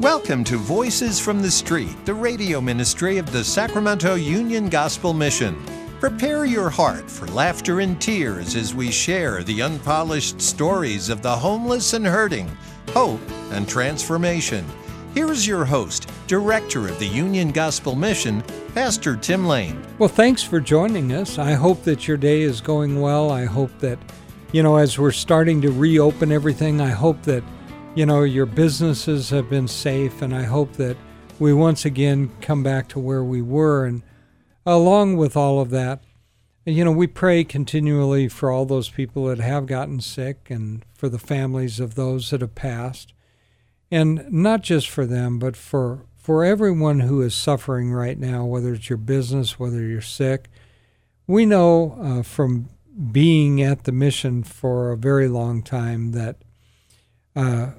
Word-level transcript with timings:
Welcome 0.00 0.44
to 0.44 0.58
Voices 0.58 1.18
from 1.18 1.42
the 1.42 1.50
Street, 1.50 2.04
the 2.04 2.14
radio 2.14 2.60
ministry 2.60 3.18
of 3.18 3.32
the 3.32 3.42
Sacramento 3.42 4.14
Union 4.14 4.68
Gospel 4.68 5.12
Mission. 5.12 5.60
Prepare 5.98 6.44
your 6.44 6.70
heart 6.70 7.10
for 7.10 7.26
laughter 7.26 7.80
and 7.80 8.00
tears 8.00 8.54
as 8.54 8.76
we 8.76 8.92
share 8.92 9.42
the 9.42 9.60
unpolished 9.60 10.40
stories 10.40 11.08
of 11.08 11.20
the 11.20 11.34
homeless 11.34 11.94
and 11.94 12.06
hurting, 12.06 12.48
hope 12.90 13.20
and 13.50 13.68
transformation. 13.68 14.64
Here 15.14 15.32
is 15.32 15.48
your 15.48 15.64
host, 15.64 16.08
Director 16.28 16.86
of 16.86 16.96
the 17.00 17.08
Union 17.08 17.50
Gospel 17.50 17.96
Mission, 17.96 18.44
Pastor 18.74 19.16
Tim 19.16 19.48
Lane. 19.48 19.82
Well, 19.98 20.08
thanks 20.08 20.44
for 20.44 20.60
joining 20.60 21.12
us. 21.12 21.40
I 21.40 21.54
hope 21.54 21.82
that 21.82 22.06
your 22.06 22.18
day 22.18 22.42
is 22.42 22.60
going 22.60 23.00
well. 23.00 23.32
I 23.32 23.46
hope 23.46 23.76
that, 23.80 23.98
you 24.52 24.62
know, 24.62 24.76
as 24.76 24.96
we're 24.96 25.10
starting 25.10 25.60
to 25.62 25.72
reopen 25.72 26.30
everything, 26.30 26.80
I 26.80 26.90
hope 26.90 27.20
that, 27.22 27.42
you 27.98 28.06
know, 28.06 28.22
your 28.22 28.46
businesses 28.46 29.30
have 29.30 29.50
been 29.50 29.66
safe. 29.66 30.22
And 30.22 30.32
I 30.32 30.44
hope 30.44 30.74
that 30.74 30.96
we 31.40 31.52
once 31.52 31.84
again 31.84 32.30
come 32.40 32.62
back 32.62 32.86
to 32.90 33.00
where 33.00 33.24
we 33.24 33.42
were. 33.42 33.86
And 33.86 34.04
along 34.64 35.16
with 35.16 35.36
all 35.36 35.58
of 35.60 35.70
that, 35.70 36.04
you 36.64 36.84
know, 36.84 36.92
we 36.92 37.08
pray 37.08 37.42
continually 37.42 38.28
for 38.28 38.52
all 38.52 38.66
those 38.66 38.88
people 38.88 39.24
that 39.24 39.40
have 39.40 39.66
gotten 39.66 40.00
sick 40.00 40.48
and 40.48 40.84
for 40.94 41.08
the 41.08 41.18
families 41.18 41.80
of 41.80 41.96
those 41.96 42.30
that 42.30 42.40
have 42.40 42.54
passed. 42.54 43.14
And 43.90 44.30
not 44.30 44.62
just 44.62 44.88
for 44.88 45.04
them, 45.04 45.40
but 45.40 45.56
for 45.56 46.04
for 46.16 46.44
everyone 46.44 47.00
who 47.00 47.20
is 47.20 47.34
suffering 47.34 47.90
right 47.90 48.18
now, 48.18 48.44
whether 48.44 48.74
it's 48.74 48.88
your 48.88 48.98
business, 48.98 49.58
whether 49.58 49.80
you're 49.80 50.00
sick. 50.00 50.48
We 51.26 51.46
know 51.46 51.98
uh, 52.00 52.22
from 52.22 52.68
being 53.10 53.60
at 53.60 53.84
the 53.84 53.92
mission 53.92 54.44
for 54.44 54.92
a 54.92 54.96
very 54.96 55.26
long 55.26 55.62
time 55.62 56.12
that 56.12 56.36
uh, 57.34 57.70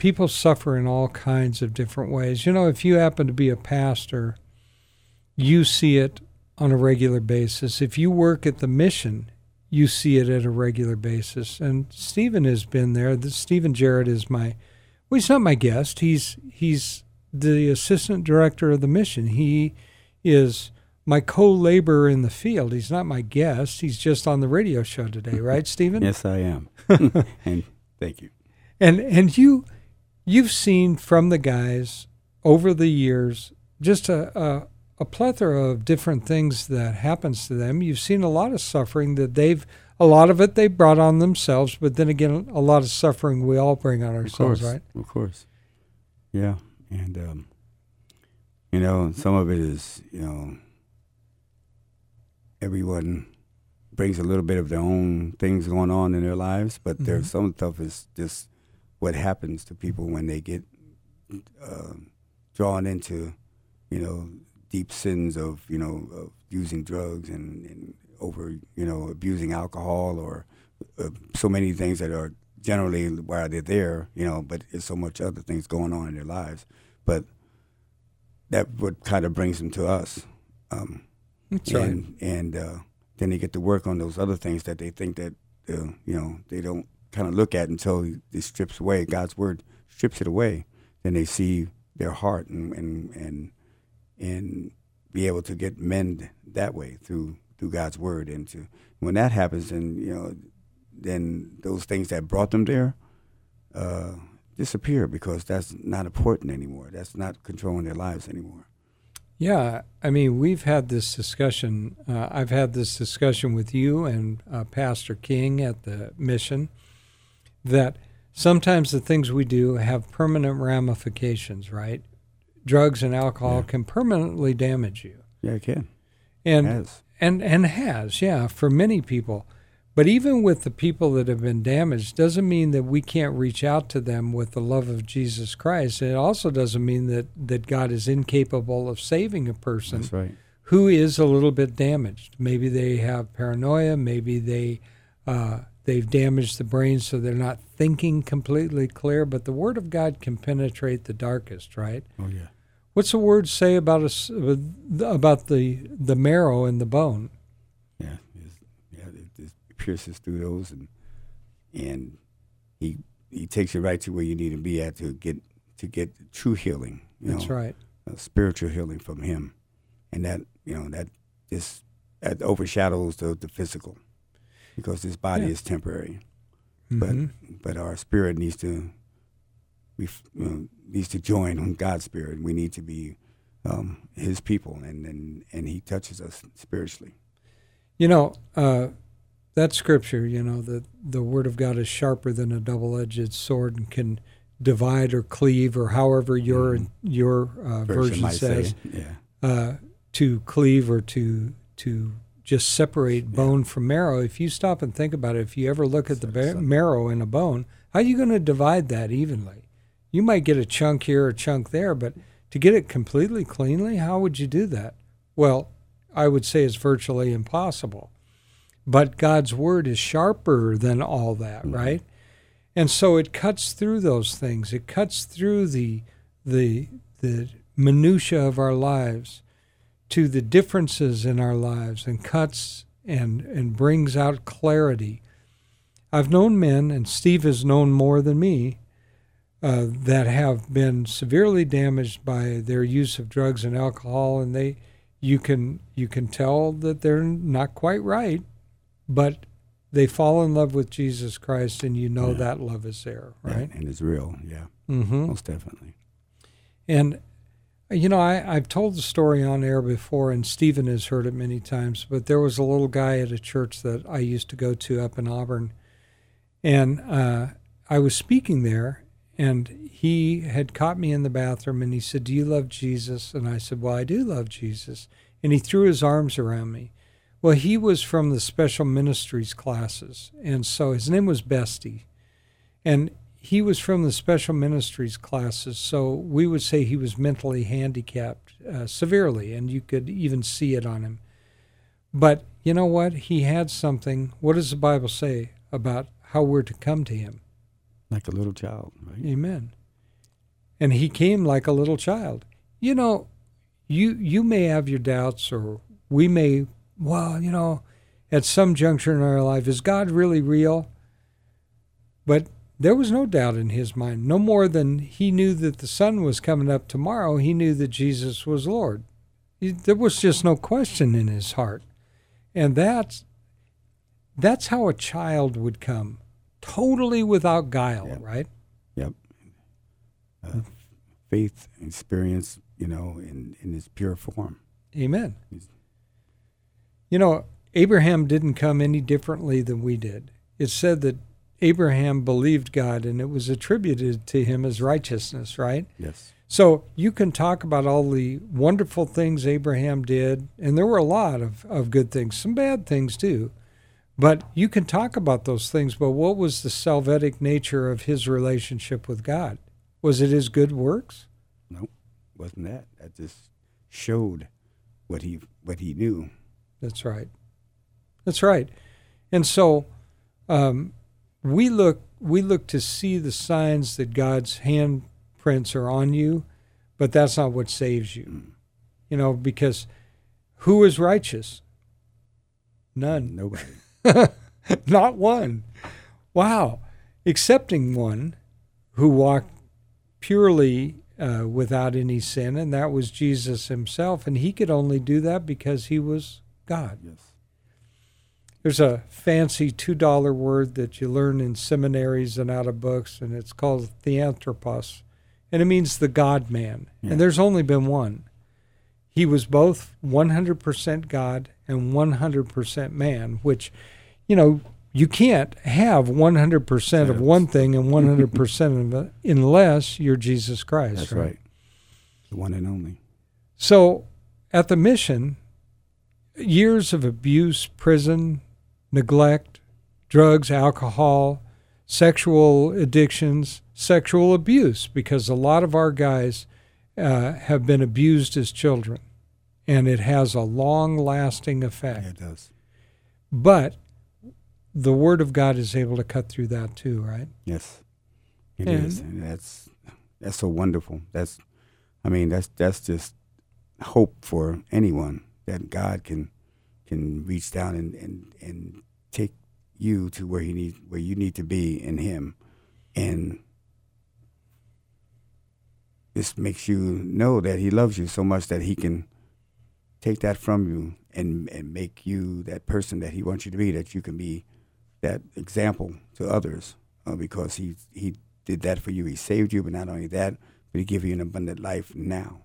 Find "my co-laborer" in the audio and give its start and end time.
21.06-22.08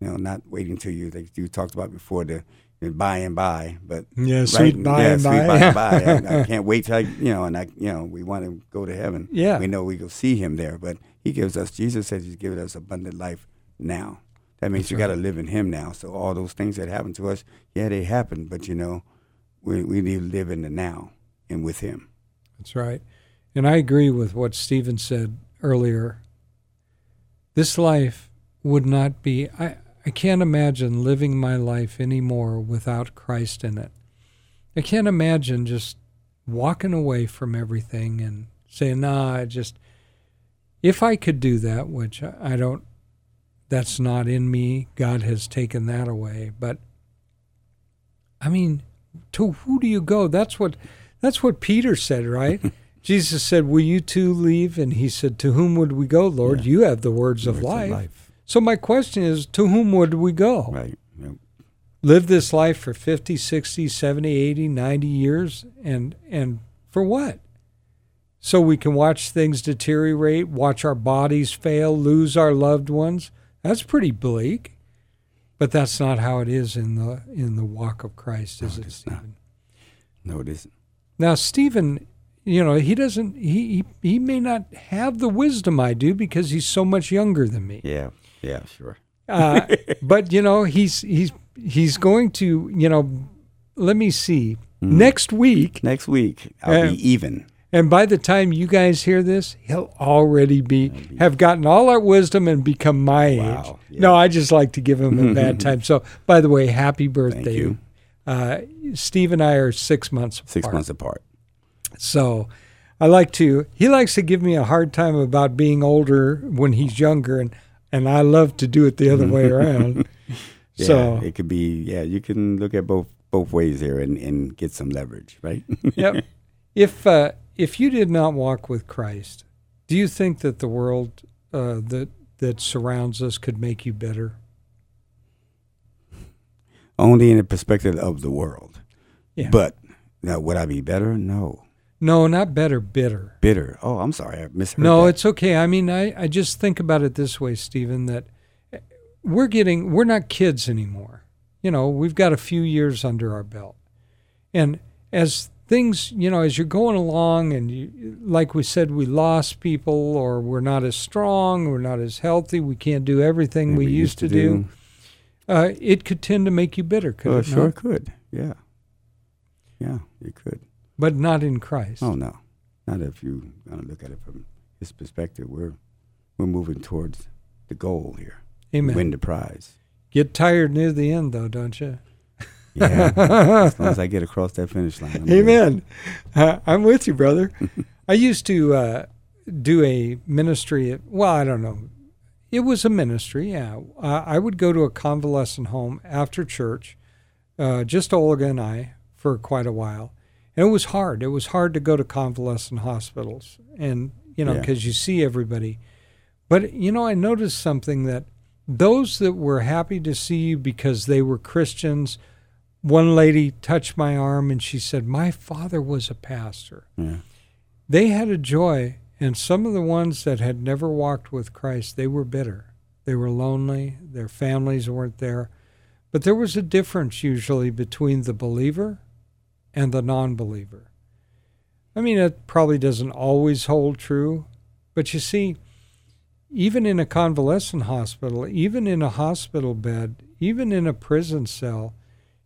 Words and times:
You 0.00 0.08
know 0.08 0.16
not 0.16 0.42
waiting 0.46 0.78
till 0.78 0.92
you 0.92 1.10
like 1.10 1.36
you 1.36 1.48
talked 1.48 1.74
about 1.74 1.92
before 1.92 2.24
the, 2.24 2.44
the 2.80 2.90
by 2.90 3.18
and 3.18 3.34
by 3.34 3.78
but 3.84 4.06
Yeah, 4.16 4.40
right? 4.40 4.48
sweet 4.48 4.82
by 4.82 5.02
yeah, 5.02 5.12
and 5.14 5.20
sweet 5.22 5.46
by. 5.46 5.72
by 5.72 6.00
and 6.00 6.24
by. 6.26 6.34
I, 6.36 6.40
I 6.42 6.44
can't 6.46 6.64
wait 6.64 6.84
till 6.84 6.94
I, 6.96 7.00
you 7.00 7.32
know, 7.34 7.44
and 7.44 7.56
I, 7.56 7.66
you 7.76 7.92
know, 7.92 8.04
we 8.04 8.22
want 8.22 8.44
to 8.44 8.62
go 8.70 8.86
to 8.86 8.94
heaven. 8.94 9.28
Yeah. 9.32 9.58
we 9.58 9.66
know 9.66 9.82
we 9.84 9.96
go 9.96 10.08
see 10.08 10.36
Him 10.36 10.56
there, 10.56 10.78
but 10.78 10.96
He 11.22 11.32
gives 11.32 11.56
us. 11.56 11.70
Jesus 11.70 12.06
says 12.06 12.24
He's 12.24 12.36
given 12.36 12.58
us 12.58 12.74
abundant 12.74 13.18
life 13.18 13.48
now. 13.78 14.20
That 14.60 14.70
means 14.70 14.84
That's 14.84 14.90
you 14.92 14.96
got 14.98 15.08
to 15.08 15.16
live 15.16 15.38
in 15.38 15.48
Him 15.48 15.70
now. 15.70 15.92
So 15.92 16.12
all 16.12 16.34
those 16.34 16.52
things 16.52 16.76
that 16.76 16.88
happen 16.88 17.12
to 17.14 17.28
us, 17.30 17.44
yeah, 17.74 17.88
they 17.88 18.04
happen, 18.04 18.46
but 18.46 18.68
you 18.68 18.74
know, 18.74 19.02
we 19.62 19.82
we 19.82 20.00
need 20.00 20.18
to 20.20 20.24
live 20.38 20.50
in 20.50 20.62
the 20.62 20.70
now 20.70 21.10
and 21.50 21.64
with 21.64 21.80
Him. 21.80 22.08
That's 22.58 22.74
right. 22.76 23.02
And 23.54 23.66
I 23.66 23.76
agree 23.76 24.10
with 24.10 24.34
what 24.34 24.54
Stephen 24.54 24.98
said 24.98 25.36
earlier. 25.62 26.20
This 27.54 27.76
life 27.78 28.30
would 28.62 28.86
not 28.86 29.22
be, 29.22 29.48
I, 29.58 29.76
I 30.08 30.10
can't 30.10 30.40
imagine 30.40 31.04
living 31.04 31.36
my 31.36 31.56
life 31.56 32.00
anymore 32.00 32.58
without 32.60 33.14
Christ 33.14 33.62
in 33.62 33.76
it. 33.76 33.90
I 34.74 34.80
can't 34.80 35.06
imagine 35.06 35.66
just 35.66 35.98
walking 36.46 36.94
away 36.94 37.26
from 37.26 37.54
everything 37.54 38.22
and 38.22 38.46
saying, 38.66 39.00
nah, 39.00 39.34
I 39.34 39.44
just, 39.44 39.78
if 40.82 41.02
I 41.02 41.16
could 41.16 41.40
do 41.40 41.58
that, 41.58 41.90
which 41.90 42.22
I 42.22 42.56
don't, 42.56 42.84
that's 43.68 44.00
not 44.00 44.26
in 44.26 44.50
me, 44.50 44.88
God 44.94 45.20
has 45.24 45.46
taken 45.46 45.84
that 45.88 46.08
away. 46.08 46.52
But 46.58 46.78
I 48.40 48.48
mean, 48.48 48.84
to 49.32 49.52
who 49.52 49.78
do 49.78 49.86
you 49.86 50.00
go? 50.00 50.26
That's 50.26 50.58
what, 50.58 50.74
that's 51.20 51.42
what 51.42 51.60
Peter 51.60 51.94
said, 51.94 52.24
right? 52.24 52.62
Jesus 53.02 53.42
said, 53.42 53.66
Will 53.66 53.80
you 53.80 54.00
too 54.00 54.32
leave? 54.32 54.78
And 54.78 54.94
he 54.94 55.10
said, 55.10 55.38
To 55.40 55.52
whom 55.52 55.76
would 55.76 55.92
we 55.92 56.06
go, 56.06 56.28
Lord? 56.28 56.60
Yeah. 56.60 56.70
You 56.70 56.80
have 56.84 57.02
the 57.02 57.10
words, 57.10 57.46
of, 57.46 57.56
Words 57.56 57.90
life. 57.90 58.27
So 58.48 58.62
my 58.62 58.76
question 58.76 59.22
is, 59.22 59.44
to 59.44 59.68
whom 59.68 59.92
would 59.92 60.14
we 60.14 60.32
go? 60.32 60.70
Right. 60.72 60.98
Yep. 61.20 61.32
Live 62.00 62.26
this 62.28 62.50
life 62.54 62.78
for 62.78 62.94
50, 62.94 63.36
60, 63.36 63.88
70, 63.88 64.34
80, 64.34 64.68
90 64.68 65.06
years 65.06 65.66
and 65.84 66.14
and 66.30 66.60
for 66.90 67.02
what? 67.02 67.40
So 68.40 68.58
we 68.58 68.78
can 68.78 68.94
watch 68.94 69.30
things 69.30 69.60
deteriorate, 69.60 70.48
watch 70.48 70.82
our 70.82 70.94
bodies 70.94 71.52
fail, 71.52 71.96
lose 71.96 72.38
our 72.38 72.54
loved 72.54 72.88
ones. 72.88 73.30
That's 73.62 73.82
pretty 73.82 74.12
bleak. 74.12 74.78
But 75.58 75.70
that's 75.70 76.00
not 76.00 76.18
how 76.18 76.38
it 76.38 76.48
is 76.48 76.74
in 76.74 76.94
the 76.94 77.22
in 77.30 77.56
the 77.56 77.66
walk 77.66 78.02
of 78.02 78.16
Christ, 78.16 78.62
is 78.62 78.78
No, 78.78 78.82
it, 78.82 78.86
it's 78.86 79.06
not. 79.06 79.12
Stephen? 79.18 79.36
No, 80.24 80.40
it 80.40 80.48
isn't. 80.48 80.72
Now, 81.18 81.34
Stephen, 81.34 82.06
you 82.44 82.64
know, 82.64 82.76
he 82.76 82.94
doesn't 82.94 83.36
he, 83.36 83.76
he 83.76 83.84
he 84.00 84.18
may 84.18 84.40
not 84.40 84.72
have 84.72 85.18
the 85.18 85.28
wisdom 85.28 85.78
I 85.78 85.92
do 85.92 86.14
because 86.14 86.48
he's 86.48 86.64
so 86.66 86.86
much 86.86 87.12
younger 87.12 87.46
than 87.46 87.66
me. 87.66 87.82
Yeah. 87.84 88.08
Yeah. 88.42 88.64
Sure. 88.66 88.96
Uh, 89.28 89.66
but 90.02 90.32
you 90.32 90.42
know, 90.42 90.64
he's 90.64 91.00
he's 91.02 91.32
he's 91.62 91.96
going 91.96 92.30
to, 92.32 92.70
you 92.74 92.88
know, 92.88 93.10
let 93.76 93.96
me 93.96 94.10
see. 94.10 94.56
Next 94.80 95.32
week, 95.32 95.82
Next 95.82 96.06
week 96.06 96.54
I'll 96.62 96.86
Uh, 96.86 96.90
be 96.92 97.08
even. 97.08 97.46
and 97.72 97.90
by 97.90 98.06
the 98.06 98.16
time 98.16 98.52
you 98.52 98.68
guys 98.68 99.02
hear 99.02 99.24
this, 99.24 99.56
he'll 99.60 99.92
already 99.98 100.60
be 100.60 100.92
have 101.18 101.36
gotten 101.36 101.66
all 101.66 101.88
our 101.88 101.98
wisdom 101.98 102.46
and 102.46 102.62
become 102.62 103.04
my 103.04 103.36
Wow, 103.38 103.60
age. 103.60 103.76
yeah. 103.90 104.00
No, 104.00 104.14
I 104.14 104.28
just 104.28 104.52
like 104.52 104.70
to 104.74 104.80
give 104.80 105.00
him 105.00 105.18
a 105.18 105.34
bad 105.34 105.58
time. 105.66 105.82
So, 105.82 106.04
by 106.26 106.40
the 106.40 106.48
way, 106.48 106.66
happy 106.68 107.08
birthday. 107.08 107.56
you. 107.56 107.78
Uh, 108.24 108.58
Steve 108.94 109.32
and 109.32 109.42
I 109.42 109.54
are 109.54 109.72
six 109.72 110.12
months 110.12 110.42
Six 110.46 110.64
apart. 110.64 110.74
months 110.74 110.90
apart. 110.90 111.22
So 111.98 112.48
I 113.00 113.06
like 113.06 113.32
to 113.32 113.66
he 113.74 113.88
likes 113.88 114.14
to 114.14 114.22
give 114.22 114.42
me 114.42 114.54
a 114.54 114.64
hard 114.64 114.92
time 114.92 115.16
about 115.16 115.56
being 115.56 115.82
older 115.82 116.36
when 116.44 116.74
he's 116.74 117.00
younger 117.00 117.40
and 117.40 117.54
and 117.92 118.08
I 118.08 118.20
love 118.22 118.56
to 118.58 118.66
do 118.66 118.86
it 118.86 118.96
the 118.96 119.10
other 119.10 119.26
way 119.26 119.50
around. 119.50 120.08
Yeah, 120.78 120.86
So 120.86 121.20
it 121.24 121.34
could 121.34 121.48
be. 121.48 121.82
Yeah, 121.82 122.02
you 122.02 122.20
can 122.20 122.56
look 122.58 122.72
at 122.72 122.86
both 122.86 123.08
both 123.32 123.52
ways 123.52 123.80
here 123.80 123.98
and, 123.98 124.16
and 124.16 124.56
get 124.56 124.70
some 124.70 124.90
leverage, 124.90 125.36
right? 125.42 125.64
yep. 125.96 126.24
If 126.76 127.04
uh, 127.04 127.32
if 127.56 127.80
you 127.80 127.90
did 127.90 128.08
not 128.08 128.34
walk 128.34 128.68
with 128.68 128.86
Christ, 128.86 129.42
do 129.88 129.96
you 129.96 130.06
think 130.06 130.38
that 130.40 130.60
the 130.60 130.68
world 130.68 131.22
uh, 131.52 131.80
that 131.82 132.10
that 132.38 132.60
surrounds 132.60 133.20
us 133.20 133.38
could 133.38 133.58
make 133.58 133.84
you 133.86 133.92
better? 133.92 134.36
Only 136.96 137.32
in 137.32 137.38
the 137.38 137.44
perspective 137.44 137.96
of 137.96 138.22
the 138.22 138.30
world. 138.30 138.80
Yeah. 139.34 139.50
But 139.50 139.76
now, 140.22 140.38
would 140.38 140.56
I 140.56 140.66
be 140.66 140.80
better? 140.80 141.18
No. 141.18 141.64
No, 142.00 142.26
not 142.26 142.54
better, 142.54 142.78
bitter. 142.80 143.36
Bitter. 143.40 143.78
Oh, 143.82 143.98
I'm 143.98 144.12
sorry. 144.12 144.42
I 144.42 144.48
misheard. 144.52 144.78
No, 144.84 145.02
that. 145.04 145.08
it's 145.10 145.26
okay. 145.26 145.56
I 145.56 145.66
mean, 145.66 145.90
I, 145.90 146.14
I 146.22 146.28
just 146.28 146.60
think 146.60 146.78
about 146.78 147.02
it 147.02 147.16
this 147.16 147.40
way, 147.40 147.54
Stephen, 147.56 148.06
that 148.06 148.26
we're 149.24 149.48
getting, 149.48 149.90
we're 149.92 150.04
not 150.04 150.28
kids 150.28 150.68
anymore. 150.68 151.24
You 151.60 151.72
know, 151.72 151.88
we've 151.88 152.14
got 152.14 152.32
a 152.32 152.36
few 152.36 152.62
years 152.62 153.04
under 153.04 153.34
our 153.34 153.42
belt. 153.42 153.74
And 154.54 154.78
as 155.12 155.50
things, 155.66 156.12
you 156.12 156.30
know, 156.30 156.42
as 156.42 156.56
you're 156.56 156.66
going 156.68 156.94
along 156.96 157.52
and 157.52 157.68
you, 157.68 158.16
like 158.22 158.54
we 158.54 158.62
said, 158.62 158.92
we 158.92 159.04
lost 159.04 159.58
people 159.58 160.16
or 160.16 160.40
we're 160.40 160.60
not 160.60 160.84
as 160.84 160.94
strong, 160.94 161.68
we're 161.68 161.78
not 161.78 161.98
as 161.98 162.20
healthy, 162.20 162.60
we 162.60 162.76
can't 162.76 163.04
do 163.04 163.20
everything 163.20 163.72
Yeah, 163.72 163.78
we, 163.78 163.86
used 163.90 164.18
to 164.20 164.28
do, 164.28 164.66
uh, 165.48 165.70
it 165.80 166.04
could 166.04 166.22
tend 166.22 166.44
to 166.44 166.52
make 166.52 166.78
you 166.78 166.84
bitter, 166.84 167.12
could 167.12 167.32
Oh, 167.32 167.38
it 167.38 167.46
sure 167.46 167.64
not? 167.66 167.74
could. 167.74 168.12
Yeah. 168.30 168.54
Yeah, 169.80 169.98
it 170.22 170.36
could. 170.36 170.60
But 170.98 171.14
not 171.14 171.42
in 171.42 171.60
Christ. 171.60 172.02
Oh 172.02 172.14
no, 172.14 172.38
not 172.86 173.00
if 173.00 173.22
you 173.22 173.52
look 173.66 174.02
at 174.02 174.10
it 174.10 174.18
from 174.24 174.46
his 174.78 174.92
perspective. 174.92 175.48
We're 175.48 175.74
we're 176.36 176.46
moving 176.46 176.80
towards 176.80 177.28
the 177.68 177.74
goal 177.74 178.16
here. 178.18 178.38
Amen. 178.74 178.94
Win 178.94 179.10
the 179.10 179.18
prize. 179.18 179.74
Get 180.10 180.34
tired 180.34 180.72
near 180.72 180.92
the 180.92 181.12
end, 181.12 181.32
though, 181.32 181.48
don't 181.48 181.78
you? 181.80 181.98
Yeah. 182.74 183.12
as 183.66 183.78
long 183.78 183.88
as 183.88 183.98
I 183.98 184.06
get 184.06 184.22
across 184.22 184.52
that 184.52 184.68
finish 184.68 185.00
line. 185.02 185.16
I'm. 185.16 185.30
Amen. 185.30 185.82
Uh, 186.34 186.60
I'm 186.66 186.82
with 186.82 187.06
you, 187.06 187.14
brother. 187.14 187.52
I 188.08 188.14
used 188.14 188.46
to 188.46 188.74
uh, 188.74 189.06
do 189.62 189.84
a 189.84 190.18
ministry. 190.26 190.92
At, 190.92 191.00
well, 191.06 191.34
I 191.34 191.44
don't 191.44 191.62
know. 191.62 191.78
It 192.50 192.60
was 192.60 192.84
a 192.84 192.88
ministry. 192.88 193.52
Yeah, 193.52 193.80
uh, 194.00 194.22
I 194.24 194.38
would 194.38 194.56
go 194.56 194.72
to 194.72 194.84
a 194.84 194.90
convalescent 194.90 195.68
home 195.68 196.00
after 196.04 196.44
church, 196.44 196.96
uh, 197.58 197.84
just 197.84 198.14
Olga 198.14 198.46
and 198.46 198.60
I, 198.60 198.94
for 199.14 199.36
quite 199.36 199.66
a 199.66 199.72
while, 199.72 200.14
and 200.58 200.66
it 200.66 200.70
was 200.70 200.86
hard. 200.86 201.22
It 201.22 201.28
was 201.28 201.46
hard 201.46 201.72
to 201.74 201.80
go 201.80 201.96
to 201.96 202.02
convalescent 202.02 202.80
hospitals, 202.80 203.58
and 203.78 204.10
you 204.36 204.44
know, 204.44 204.54
Yeah. 204.54 204.60
because 204.60 204.84
you 204.84 204.92
see 204.92 205.22
everybody. 205.22 205.78
But 206.48 206.72
you 206.72 206.90
know, 206.90 207.06
I 207.06 207.14
noticed 207.14 207.58
something 207.58 208.04
that 208.04 208.24
those 208.66 209.18
that 209.20 209.34
were 209.34 209.60
happy 209.60 210.00
to 210.00 210.14
see 210.16 210.38
you 210.48 210.58
because 210.58 211.06
they 211.06 211.22
were 211.22 211.38
Christians 211.38 212.18
one 212.80 213.14
lady 213.16 213.50
touched 213.62 213.96
my 213.96 214.16
arm 214.16 214.50
and 214.50 214.62
she 214.62 214.78
said, 214.78 215.06
My 215.06 215.30
father 215.30 215.80
was 215.82 216.10
a 216.10 216.14
pastor. 216.14 216.86
Yeah. 216.96 217.16
They 217.88 218.08
had 218.08 218.28
a 218.28 218.38
joy, 218.38 218.96
and 219.18 219.36
some 219.36 219.66
of 219.66 219.72
the 219.74 219.82
ones 219.82 220.24
that 220.24 220.38
had 220.40 220.62
never 220.62 220.88
walked 220.88 221.32
with 221.32 221.52
Christ, 221.52 221.96
they 221.96 222.06
were 222.06 222.24
bitter. 222.24 222.66
They 223.04 223.14
were 223.14 223.30
lonely, 223.30 223.98
their 224.02 224.28
families 224.28 224.88
weren't 224.90 225.18
there. 225.18 225.50
But 226.12 226.22
there 226.22 226.34
was 226.34 226.56
a 226.56 226.62
difference 226.62 227.22
usually 227.24 227.70
between 227.70 228.22
the 228.22 228.32
believer 228.34 228.98
and 229.74 229.92
the 229.92 230.02
non 230.02 230.34
believer. 230.34 230.88
I 231.94 232.00
mean, 232.00 232.18
it 232.18 232.46
probably 232.46 232.78
doesn't 232.78 233.10
always 233.10 233.66
hold 233.66 233.98
true, 233.98 234.46
but 234.94 235.12
you 235.12 235.20
see, 235.20 235.56
even 236.50 236.86
in 236.86 237.00
a 237.00 237.06
convalescent 237.06 237.84
hospital, 237.84 238.46
even 238.46 238.86
in 238.86 239.02
a 239.02 239.10
hospital 239.10 239.74
bed, 239.74 240.16
even 240.40 240.72
in 240.72 240.86
a 240.86 240.94
prison 240.94 241.46
cell, 241.46 241.94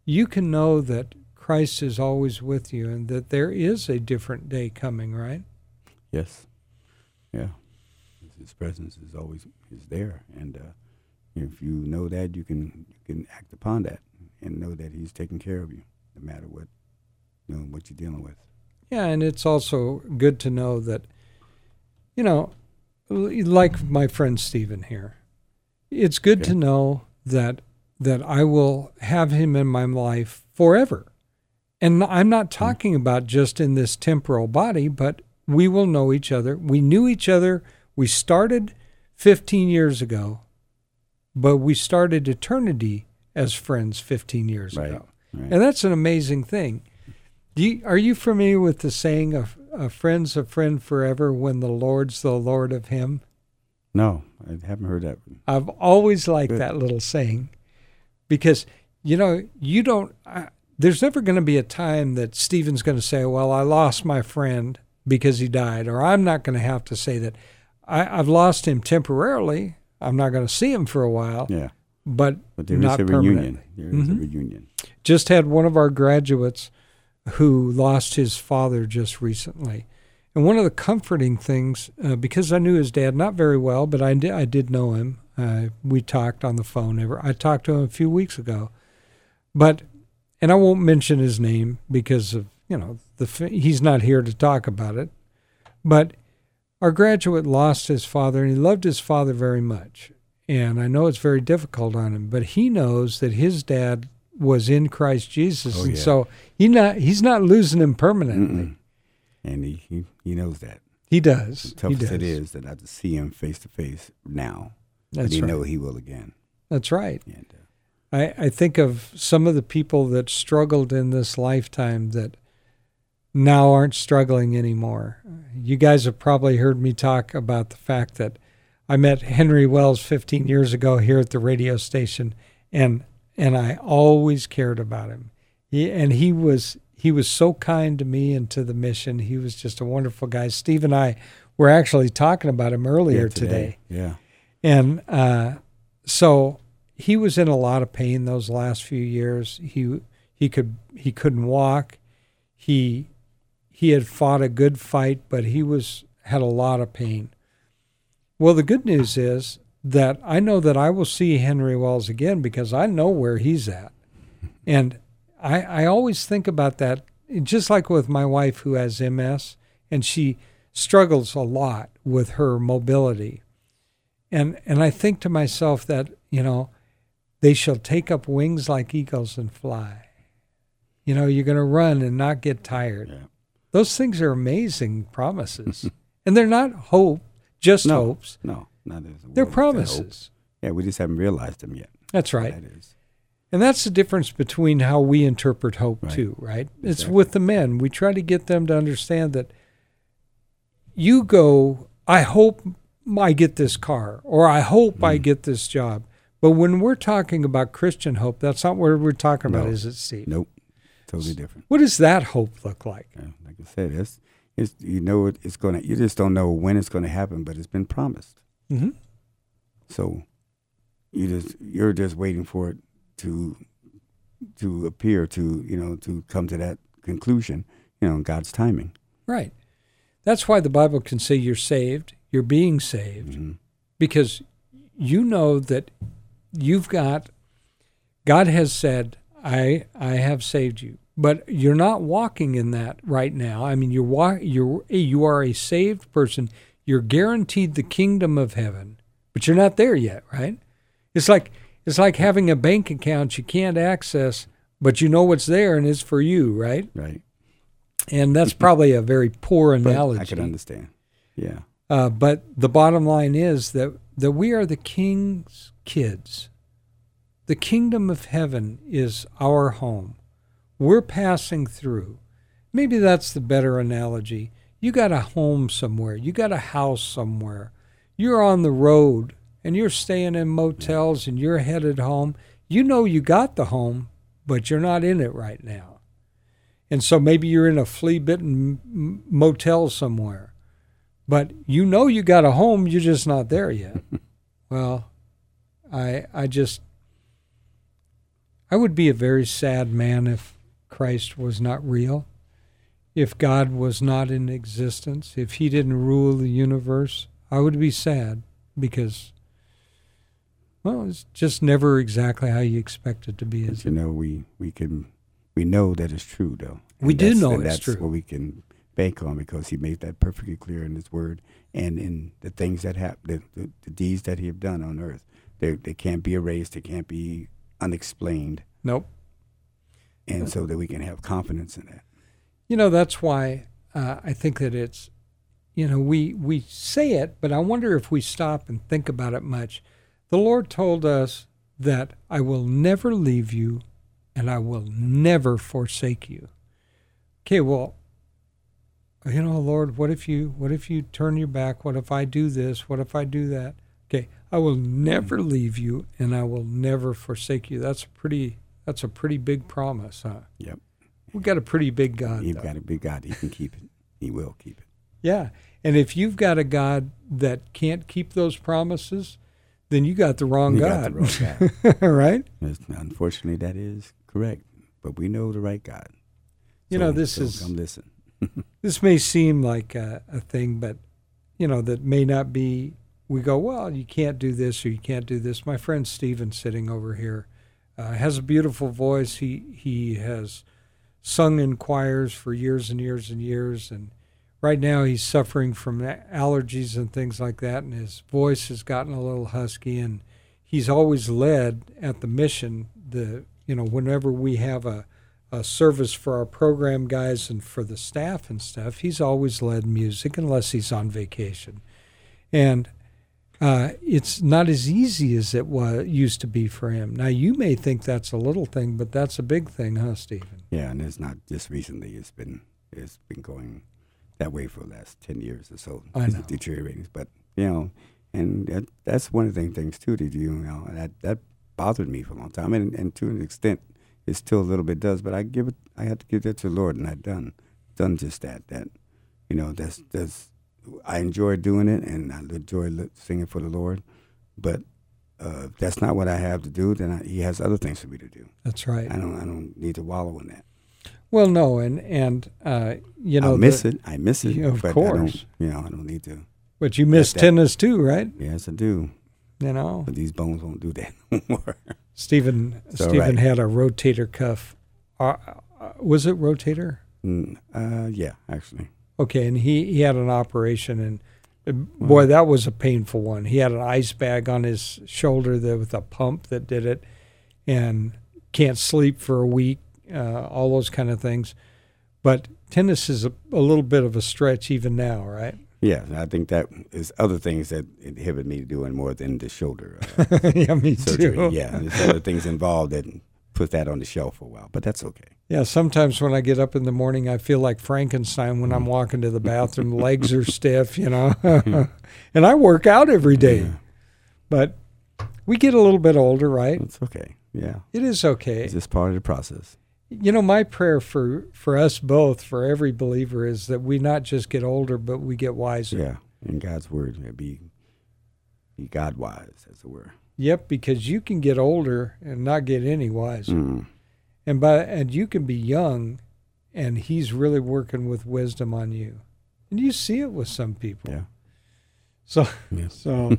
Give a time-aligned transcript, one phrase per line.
[0.05, 4.49] you can know that Christ is always with you and that there is a different
[4.49, 5.43] day coming, right?
[6.11, 6.47] Yes.
[7.33, 7.49] Yeah.
[8.39, 10.73] His presence is always is there, and uh,
[11.37, 14.01] if you know that, you can you can act upon that
[14.41, 15.83] and know that He's taking care of you,
[16.17, 16.82] no matter what you
[17.53, 18.37] know what you're dealing with.
[18.91, 21.03] Yeah, and it's also good to know that,
[22.17, 22.53] you know,
[23.09, 25.17] like my friend Stephen here,
[25.91, 26.51] it's good Okay.
[26.51, 27.61] to know that
[28.01, 31.07] that I will have him in my life forever.
[31.81, 32.51] And I'm not mm.
[32.51, 36.57] talking about just in this temporal body, but we will know each other.
[36.57, 37.63] We knew each other.
[37.95, 38.75] We started
[39.15, 40.41] 15 years ago,
[41.35, 43.07] but we started eternity
[43.37, 44.89] as friends 15 years Right.
[44.91, 45.07] ago.
[45.33, 45.53] Right.
[45.53, 46.83] And that's an amazing thing.
[47.55, 51.61] Do you, are you familiar with the saying of a friend's a friend forever when
[51.61, 53.21] the Lord's the Lord of him?
[53.95, 55.19] no, I haven't heard that.
[55.47, 56.61] I've always liked Good.
[56.61, 57.51] that little saying
[58.27, 58.65] because,
[59.03, 62.97] you know, you don't, I, there's never going to be a time that Stephen's going
[62.97, 66.65] to say, well, I lost my friend because he died, or I'm not going to
[66.65, 67.37] have to say that.
[67.87, 69.77] I, I've lost him temporarily.
[70.01, 71.69] I'm not going to see him for a while, Yeah,
[72.07, 73.35] but, but there is not a reunion.
[73.35, 73.63] permanently.
[73.77, 74.11] There is Mhm.
[74.11, 74.67] a reunion.
[75.05, 76.71] just had one of our graduates
[77.31, 79.87] who lost his father just recently.
[80.35, 83.87] And one of the comforting things, uh, because I knew his dad not very well,
[83.87, 85.19] but I did, I did know him.
[85.37, 86.99] Uh, we talked on the phone.
[86.99, 88.71] Ever I talked to him a few weeks ago,
[89.55, 89.83] but
[90.41, 94.35] and I won't mention his name because of you know the he's not here to
[94.35, 95.11] talk about it.
[95.85, 96.15] But
[96.83, 100.13] our graduate lost his father, and he loved his father very much.
[100.49, 104.69] And I know it's very difficult on him, but he knows that his dad was
[104.69, 106.01] in Christ Jesus, Oh, and yeah.
[106.03, 108.65] so he not he's not losing him permanently.
[108.65, 108.77] Mm-mm.
[109.45, 110.81] and he, he, he knows that.
[111.07, 111.67] He does.
[111.67, 112.13] As tough he as does.
[112.13, 114.73] it is that not to see him face to face now,
[115.13, 115.49] That's but you right.
[115.49, 116.33] know he will again.
[116.71, 117.21] That's right.
[117.27, 117.47] And
[118.13, 122.37] uh, I, I think of some of the people that struggled in this lifetime that
[123.35, 125.23] now aren't struggling anymore.
[125.55, 128.39] You guys have probably heard me talk about the fact that
[128.89, 132.35] I met Henry Wells 15 years ago here at the radio station,
[132.73, 133.05] and
[133.37, 135.31] and I always cared about him.
[135.71, 139.19] He, and he was he was so kind to me and to the mission.
[139.19, 140.49] He was just a wonderful guy.
[140.49, 141.17] Steve and I
[141.57, 143.79] were actually talking about him earlier yeah, today.
[143.89, 144.15] Yeah.
[144.63, 145.55] And uh,
[146.05, 146.61] so
[146.95, 149.61] he was in a lot of pain those last few years.
[149.63, 150.01] He
[150.33, 151.99] he could he couldn't walk.
[152.55, 153.09] He
[153.71, 157.31] he had fought a good fight, but he was had a lot of pain.
[158.39, 162.41] Well, the good news is that I know that I will see Henry Wells again
[162.41, 163.93] because I know where he's at.
[164.67, 164.99] And
[165.43, 167.05] I I always think about that
[167.43, 169.57] just like with my wife who has MS
[169.91, 170.37] and she
[170.73, 173.43] struggles a lot with her mobility
[174.31, 176.71] and and I think to myself that you know
[177.41, 180.07] they shall take up wings like eagles and fly.
[181.05, 183.09] You know, you're going to run and not get tired.
[183.09, 183.17] Yeah.
[183.73, 185.91] Those things are amazing promises,
[186.27, 187.21] and they're not hope,
[187.59, 188.05] just No.
[188.05, 188.39] hopes.
[188.45, 189.53] No, a They're word, it's a hope.
[189.53, 190.31] promises.
[190.63, 191.91] Yeah, we just haven't realized them yet.
[192.13, 192.55] That's right.
[192.55, 192.95] That is.
[193.51, 196.13] And that's the difference between how we interpret hope Right.
[196.13, 196.69] too, right?
[196.83, 197.79] It's with the men.
[197.79, 199.51] We try to get them to understand that
[200.95, 202.63] you go, I hope
[203.19, 205.23] I get this car or I hope I Mm.
[205.23, 206.05] get this job.
[206.41, 209.95] But when we're talking about Christian hope, that's not what we're talking about, is it,
[209.95, 210.27] Steve?
[210.27, 210.49] Nope.
[211.07, 211.67] Totally different.
[211.69, 213.09] What does that hope look like?
[213.15, 214.19] Yeah, like I said, it's,
[214.57, 215.81] it's you know it, it's gonna.
[215.81, 218.39] You just don't know when it's gonna happen, but it's been promised.
[218.73, 218.91] Mm-hmm.
[219.89, 220.23] So
[221.13, 222.79] you just you're just waiting for it
[223.19, 223.57] to
[224.61, 227.65] to appear to you know to come to that conclusion.
[228.01, 228.93] You know, in God's timing.
[229.29, 229.53] Right.
[230.25, 233.59] That's why the Bible can say you're saved, you're being saved, Mhm.
[233.99, 234.43] because
[234.97, 235.91] you know that
[236.53, 237.31] you've got
[238.25, 240.99] God has said, I I have saved you.
[241.17, 243.65] But you're not walking in that right now.
[243.65, 246.49] I mean you're wa- you're you are a saved person.
[246.85, 248.99] You're guaranteed the kingdom of heaven,
[249.33, 250.59] but you're not there yet, right?
[251.15, 251.51] It's like
[251.85, 254.47] it's like having a bank account you can't access,
[254.81, 256.89] but you know what's there and it's for you, right?
[256.95, 257.21] Right.
[258.11, 260.21] And that's probably a very poor But analogy.
[260.21, 260.89] I can understand.
[261.37, 261.61] Yeah.
[261.91, 266.49] Uh, but the bottom line is that, that we are the king's kids.
[267.47, 270.17] The kingdom of heaven is our home.
[270.79, 272.19] We're passing through.
[272.73, 274.53] Maybe that's the better analogy.
[274.83, 277.73] You got a home somewhere, you got a house somewhere.
[278.19, 282.35] You're on the road and you're staying in motels and you're headed home.
[282.69, 284.11] You know you got the home,
[284.47, 286.01] but you're not in it right now.
[286.91, 290.53] And so maybe you're in a flea bitten m- motel somewhere
[291.29, 294.03] but you know you got a home you're just not there yet
[294.71, 295.11] well
[295.93, 296.81] i i just
[298.71, 300.55] i would be a very sad man if
[300.89, 302.27] christ was not real
[303.15, 307.91] if god was not in existence if he didn't rule the universe i would be
[307.91, 308.43] sad
[308.79, 309.33] because
[310.83, 314.45] well it's just never exactly how you expect it to be is you know, we
[314.59, 315.07] we can
[315.55, 316.81] we know that it's true though.
[317.01, 317.95] We do know and it's that's true.
[317.97, 318.63] what we can
[318.95, 321.43] bank on because he made that perfectly clear in his word
[321.75, 325.01] and in the things that happen, the, the, the deeds that he have done on
[325.01, 325.25] earth.
[325.59, 326.73] They they can't be erased.
[326.73, 327.49] They can't be
[327.81, 329.07] unexplained, nope
[330.29, 332.05] and so that we can have confidence in that.
[332.73, 335.11] You know, that's why uh, I think that it's,
[335.75, 339.35] you know, we we say it, but I wonder if we stop and think about
[339.35, 339.83] it much.
[340.31, 341.47] The Lord told us
[341.79, 343.83] that I will never leave you,
[344.35, 346.49] and I will never forsake you.
[347.43, 347.97] Okay, well,
[349.27, 351.85] you know, Lord, what if you what if you turn your back?
[351.85, 352.89] What if I do this?
[352.89, 353.75] What if I do that?
[354.09, 357.79] Okay, I will never leave you, and I will never forsake you.
[357.79, 358.57] That's a pretty
[358.87, 360.45] that's a pretty big promise, huh?
[360.57, 360.81] Yep.
[361.33, 362.43] We got a pretty big God.
[362.43, 362.63] He's though.
[362.63, 363.25] got a big God.
[363.25, 363.83] He can keep it.
[364.21, 364.87] He will keep it.
[365.23, 365.51] Yeah.
[365.85, 369.39] And if you've got a God that can't keep those promises,
[369.89, 371.15] then you got the wrong You God.
[371.15, 371.97] the wrong God.
[372.03, 372.47] right?
[372.89, 374.63] Unfortunately, that is correct.
[375.03, 376.09] But we know the right God.
[376.89, 378.11] You know, this so is come listen.
[378.83, 380.99] this may seem like a, a thing, but
[381.59, 382.95] you know, that may not be
[383.29, 385.65] we go, well, you can't do this or you can't do this.
[385.65, 387.47] My friend Stephen sitting over here
[387.97, 389.37] uh, has a beautiful voice.
[389.37, 390.65] He he has
[391.23, 394.11] sung in choirs for years and years and years and
[394.61, 399.13] right now he's suffering from allergies and things like that and his voice has gotten
[399.13, 400.21] a little husky and
[400.63, 405.07] he's always led at the mission the you know whenever we have a
[405.53, 409.87] a service for our program guys and for the staff and stuff, he's always led
[409.87, 411.83] music unless he's on vacation.
[412.51, 412.89] And
[413.63, 417.15] uh, it's not as easy as it was used to be for him.
[417.15, 420.63] Now you may think that's a little thing, but that's a big thing, huh, Stephen?
[420.71, 422.17] Yeah, and it's not just recently.
[422.17, 423.83] It's been it's been going
[424.39, 426.03] that way for the last ten years or so.
[426.13, 426.43] I know.
[426.43, 427.91] deteriorating, but you know,
[428.33, 430.17] and that, that's one of the things too.
[430.17, 431.39] Did you, you know that that
[431.77, 433.81] bothered me for a long time, and and to an extent,
[434.27, 435.23] it still a little bit does.
[435.23, 435.77] But I give it.
[435.97, 437.53] I had to give that to the Lord, and I've done
[437.95, 438.67] done just that.
[438.69, 438.89] That
[439.49, 440.49] you know, that's that's.
[441.05, 444.03] I enjoy doing it, and I enjoy singing for the Lord,
[444.59, 444.81] but.
[445.41, 446.95] Uh, if that's not what I have to do.
[446.95, 448.49] Then I, He has other things for me to do.
[448.63, 449.11] That's right.
[449.11, 449.35] I don't.
[449.35, 450.65] I don't need to wallow in that.
[451.33, 454.01] Well, no, and and uh, you know, I miss the- it.
[454.05, 454.63] I miss it.
[454.63, 455.45] Of course.
[455.59, 456.47] you know, I don't need to.
[456.79, 458.31] but you miss tennis too, right?
[458.39, 459.11] Yes, I do.
[459.59, 461.77] You know, But these bones won't do that no more.
[462.15, 463.39] Stephen all Stephen right.
[463.41, 464.77] had a rotator cuff.
[465.19, 465.35] Uh,
[465.81, 466.99] uh, was it rotator?
[467.27, 468.91] Mm, uh, yeah, actually.
[469.21, 471.21] Okay, and he, he had an operation, and
[471.67, 473.45] uh, boy, that was a painful one.
[473.45, 477.05] He had an ice bag on his shoulder that, with a pump that did it,
[477.67, 478.13] and
[478.53, 479.79] can't sleep for a week.
[480.13, 481.55] Uh, all those kind of things.
[482.23, 485.57] But tennis is a, a little bit of a stretch even now, right?
[485.81, 489.99] Yeah, I think that is other things that inhibit me doing more than the shoulder
[490.17, 491.37] uh, yeah, me surgery.
[491.37, 491.51] too.
[491.53, 493.05] Yeah, there's other things involved that
[493.63, 495.37] put that on the shelf for a while, but that's okay.
[495.49, 498.85] Yeah, sometimes when I get up in the morning, I feel like Frankenstein when I'm
[498.85, 498.89] mm.
[498.89, 499.97] walking to the bathroom.
[499.97, 501.35] Legs are stiff, you know.
[502.35, 503.61] and I work out every day.
[503.61, 503.73] Yeah.
[504.51, 504.79] But
[505.47, 506.81] we get a little bit older, right?
[506.81, 507.37] It's okay.
[507.53, 508.65] Yeah, It is okay.
[508.65, 509.77] it's just part of the process.
[510.09, 514.25] You know, my prayer for, for us both, for every believer, is that we not
[514.25, 515.99] just get older, but we get wiser.
[515.99, 517.61] Yeah, in God's word, be
[518.77, 520.15] be God wise, as it were.
[520.37, 523.53] Yep, because you can get older and not get any wiser.
[523.53, 523.87] Mm.
[524.47, 526.21] And by and you can be young
[526.75, 529.21] and he's really working with wisdom on you.
[529.71, 531.11] And you see it with some people.
[531.11, 531.23] Yeah.
[532.25, 532.89] So Yeah.
[532.91, 533.37] so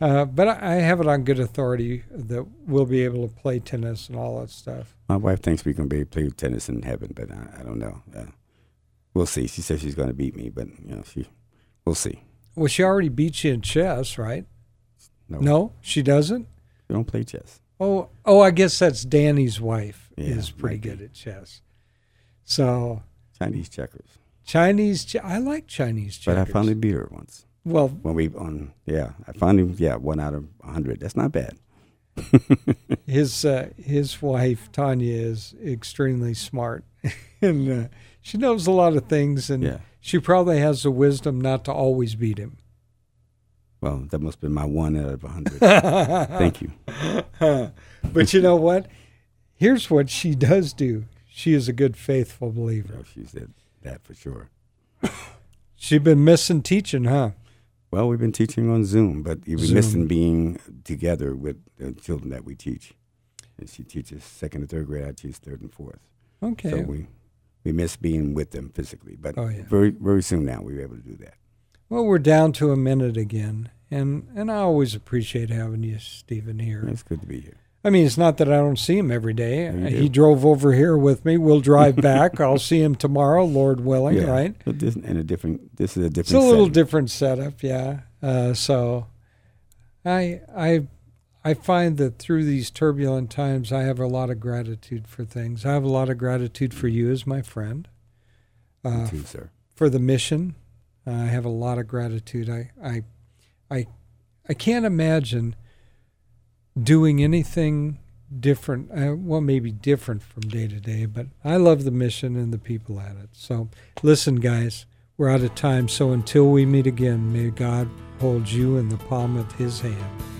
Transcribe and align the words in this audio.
uh, 0.00 0.24
but 0.26 0.48
I 0.48 0.58
I 0.60 0.74
have 0.76 1.00
it 1.00 1.08
on 1.08 1.24
good 1.24 1.40
authority 1.40 2.04
that 2.10 2.46
we'll 2.66 2.86
be 2.86 3.04
able 3.04 3.26
to 3.26 3.34
play 3.34 3.58
tennis 3.58 4.08
and 4.08 4.16
all 4.16 4.40
that 4.40 4.50
stuff. 4.50 4.94
My 5.08 5.16
wife 5.16 5.40
thinks 5.42 5.64
we 5.64 5.74
can 5.74 5.88
be 5.88 6.04
play 6.04 6.28
tennis 6.30 6.68
in 6.68 6.82
heaven, 6.82 7.12
but 7.14 7.30
I, 7.30 7.60
I 7.60 7.62
don't 7.62 7.78
know. 7.78 8.02
Uh, 8.16 8.26
we'll 9.14 9.26
see. 9.26 9.46
She 9.46 9.62
says 9.62 9.80
she's 9.80 9.94
going 9.94 10.08
to 10.08 10.14
beat 10.14 10.36
me, 10.36 10.50
but 10.50 10.68
you 10.84 10.94
know, 10.94 11.02
she, 11.02 11.28
we'll 11.84 11.94
see. 11.94 12.22
Well, 12.54 12.68
she 12.68 12.82
already 12.82 13.08
beat 13.08 13.42
you 13.44 13.52
in 13.52 13.62
chess, 13.62 14.18
right? 14.18 14.44
No, 15.30 15.38
No, 15.38 15.72
she 15.80 16.02
doesn't. 16.02 16.46
we 16.88 16.94
don't 16.94 17.04
play 17.06 17.24
chess. 17.24 17.60
Oh, 17.78 18.08
oh, 18.26 18.40
I 18.40 18.50
guess 18.50 18.78
that's 18.78 19.04
Danny's 19.04 19.58
wife 19.60 20.10
Yeah, 20.16 20.34
is 20.34 20.50
pretty 20.50 20.76
be. 20.78 20.88
good 20.90 21.00
at 21.00 21.12
chess. 21.14 21.62
So 22.44 23.02
Chinese 23.38 23.68
checkers. 23.68 24.18
Chinese, 24.44 25.04
che- 25.04 25.20
I 25.20 25.38
like 25.38 25.66
Chinese 25.66 26.18
checkers. 26.18 26.44
But. 26.44 26.48
I 26.48 26.52
finally 26.52 26.74
beat 26.74 26.92
her 26.94 27.08
once 27.10 27.46
well, 27.64 27.88
when 27.88 28.14
we 28.14 28.28
on. 28.30 28.72
Yeah, 28.86 29.12
I 29.28 29.32
finally 29.32 29.72
yeah 29.78 29.96
one 29.96 30.18
out 30.20 30.34
of 30.34 30.46
a 30.64 30.72
hundred. 30.72 31.00
That's 31.00 31.16
not 31.16 31.30
bad. 31.32 31.56
his 33.06 33.44
uh, 33.44 33.70
his 33.76 34.20
wife 34.20 34.70
Tanya 34.72 35.14
is 35.14 35.54
extremely 35.64 36.34
smart, 36.34 36.84
and 37.42 37.70
uh, 37.84 37.88
she 38.20 38.36
knows 38.38 38.66
a 38.66 38.70
lot 38.72 38.96
of 38.96 39.06
things, 39.06 39.48
and 39.50 39.62
Yeah. 39.62 39.78
she 40.00 40.18
probably 40.18 40.58
has 40.58 40.82
the 40.82 40.90
wisdom 40.90 41.40
not 41.40 41.64
to 41.66 41.72
always 41.72 42.14
beat 42.14 42.38
him. 42.38 42.56
Well, 43.80 44.04
that 44.10 44.20
must 44.20 44.36
have 44.36 44.40
been 44.42 44.52
my 44.52 44.66
one 44.66 44.96
out 44.96 45.10
of 45.10 45.24
a 45.24 45.28
hundred. 45.28 45.58
Thank 46.38 46.60
you. 46.60 46.72
but 48.12 48.32
you 48.34 48.40
know 48.42 48.56
what? 48.56 48.86
Here's 49.54 49.90
what 49.90 50.10
she 50.10 50.34
does 50.34 50.72
do. 50.72 51.04
She 51.28 51.54
is 51.54 51.68
a 51.68 51.72
good, 51.72 51.96
faithful 51.96 52.52
believer. 52.52 52.92
So 52.98 53.04
she 53.14 53.24
said 53.26 53.52
that 53.82 54.02
for 54.04 54.14
sure. 54.14 54.50
She's 55.76 56.00
been 56.00 56.24
missing 56.24 56.62
teaching, 56.62 57.04
huh? 57.04 57.30
Well, 57.90 58.06
we've 58.08 58.18
been 58.18 58.32
teaching 58.32 58.70
on 58.70 58.84
Zoom, 58.84 59.22
but 59.22 59.38
you've 59.46 59.60
been 59.60 59.74
missing 59.74 60.06
being 60.06 60.60
together 60.84 61.34
with 61.34 61.56
the 61.78 61.92
children 61.92 62.30
that 62.30 62.44
we 62.44 62.54
teach. 62.54 62.92
And 63.58 63.68
she 63.68 63.82
teaches 63.82 64.22
second 64.24 64.60
and 64.62 64.70
third 64.70 64.86
grade. 64.86 65.04
I 65.06 65.12
teach 65.12 65.36
third 65.36 65.60
and 65.62 65.72
fourth. 65.72 65.98
Okay. 66.42 66.70
So 66.70 66.80
we 66.82 67.06
we 67.64 67.72
miss 67.72 67.96
being 67.96 68.32
with 68.34 68.52
them 68.52 68.70
physically. 68.70 69.16
But 69.20 69.36
Oh, 69.36 69.48
yeah. 69.48 69.62
very 69.68 69.90
very 69.90 70.22
soon 70.22 70.44
now 70.44 70.60
we'll 70.62 70.76
be 70.76 70.82
able 70.82 70.96
to 70.96 71.02
do 71.02 71.16
that. 71.16 71.34
Well, 71.90 72.04
we're 72.04 72.18
down 72.18 72.52
to 72.52 72.70
a 72.70 72.76
minute 72.76 73.16
again, 73.16 73.68
and 73.90 74.26
and 74.34 74.50
I 74.50 74.56
always 74.56 74.94
appreciate 74.94 75.50
having 75.50 75.82
you, 75.82 75.98
Stephen, 75.98 76.60
here. 76.60 76.86
It's 76.88 77.02
good 77.02 77.20
to 77.20 77.26
be 77.26 77.40
here. 77.40 77.56
I 77.82 77.90
mean, 77.90 78.06
it's 78.06 78.18
not 78.18 78.36
that 78.36 78.48
I 78.48 78.56
don't 78.56 78.78
see 78.78 78.96
him 78.96 79.10
every 79.10 79.32
day. 79.32 79.66
Uh. 79.66 79.88
He 79.88 80.08
drove 80.08 80.46
over 80.46 80.72
here 80.72 80.96
with 80.96 81.24
me. 81.24 81.36
We'll 81.36 81.60
drive 81.60 81.96
back. 82.00 82.40
I'll 82.40 82.58
see 82.58 82.80
him 82.80 82.94
tomorrow, 82.94 83.44
Lord 83.44 83.80
willing, 83.80 84.18
yeah. 84.18 84.30
right? 84.30 84.54
But 84.64 84.78
this 84.78 84.94
and 84.94 85.18
a 85.18 85.24
different. 85.24 85.76
This 85.76 85.96
is 85.96 86.06
a 86.06 86.10
different. 86.10 86.36
It's 86.36 86.44
a 86.44 86.48
little 86.48 86.68
different 86.68 87.10
setup, 87.10 87.62
yeah. 87.62 88.00
Uh, 88.22 88.54
so, 88.54 89.08
I 90.04 90.42
I 90.56 90.86
I 91.44 91.54
find 91.54 91.96
that 91.96 92.18
through 92.18 92.44
these 92.44 92.70
turbulent 92.70 93.30
times, 93.30 93.72
I 93.72 93.82
have 93.82 93.98
a 93.98 94.06
lot 94.06 94.30
of 94.30 94.38
gratitude 94.38 95.08
for 95.08 95.24
things. 95.24 95.66
I 95.66 95.72
have 95.72 95.84
a 95.84 95.88
lot 95.88 96.08
of 96.08 96.18
gratitude 96.18 96.72
for 96.72 96.86
you 96.86 97.10
as 97.10 97.26
my 97.26 97.42
friend, 97.42 97.88
uh, 98.84 99.08
too, 99.08 99.24
sir. 99.24 99.50
for 99.74 99.88
the 99.88 99.98
mission. 99.98 100.54
I 101.10 101.26
have 101.26 101.44
a 101.44 101.50
lot 101.50 101.78
of 101.78 101.86
gratitude. 101.86 102.48
I 102.48 102.70
I 102.82 103.02
I 103.70 103.86
I 104.48 104.54
can't 104.54 104.84
imagine 104.84 105.56
doing 106.80 107.22
anything 107.22 107.98
different. 108.38 108.90
Uh, 108.90 109.14
well, 109.16 109.40
maybe 109.40 109.70
different 109.70 110.22
from 110.22 110.42
day 110.42 110.68
to 110.68 110.80
day, 110.80 111.06
but 111.06 111.26
I 111.44 111.56
love 111.56 111.84
the 111.84 111.90
mission 111.90 112.36
and 112.36 112.52
the 112.52 112.58
people 112.58 113.00
at 113.00 113.16
it. 113.16 113.30
So, 113.32 113.68
listen, 114.02 114.36
guys, 114.36 114.86
we're 115.16 115.28
out 115.28 115.42
of 115.42 115.54
time. 115.54 115.88
So 115.88 116.12
until 116.12 116.50
we 116.50 116.64
meet 116.64 116.86
again, 116.86 117.32
may 117.32 117.50
God 117.50 117.88
hold 118.20 118.48
you 118.48 118.76
in 118.76 118.88
the 118.88 118.96
palm 118.96 119.36
of 119.36 119.52
His 119.52 119.80
hand. 119.80 120.39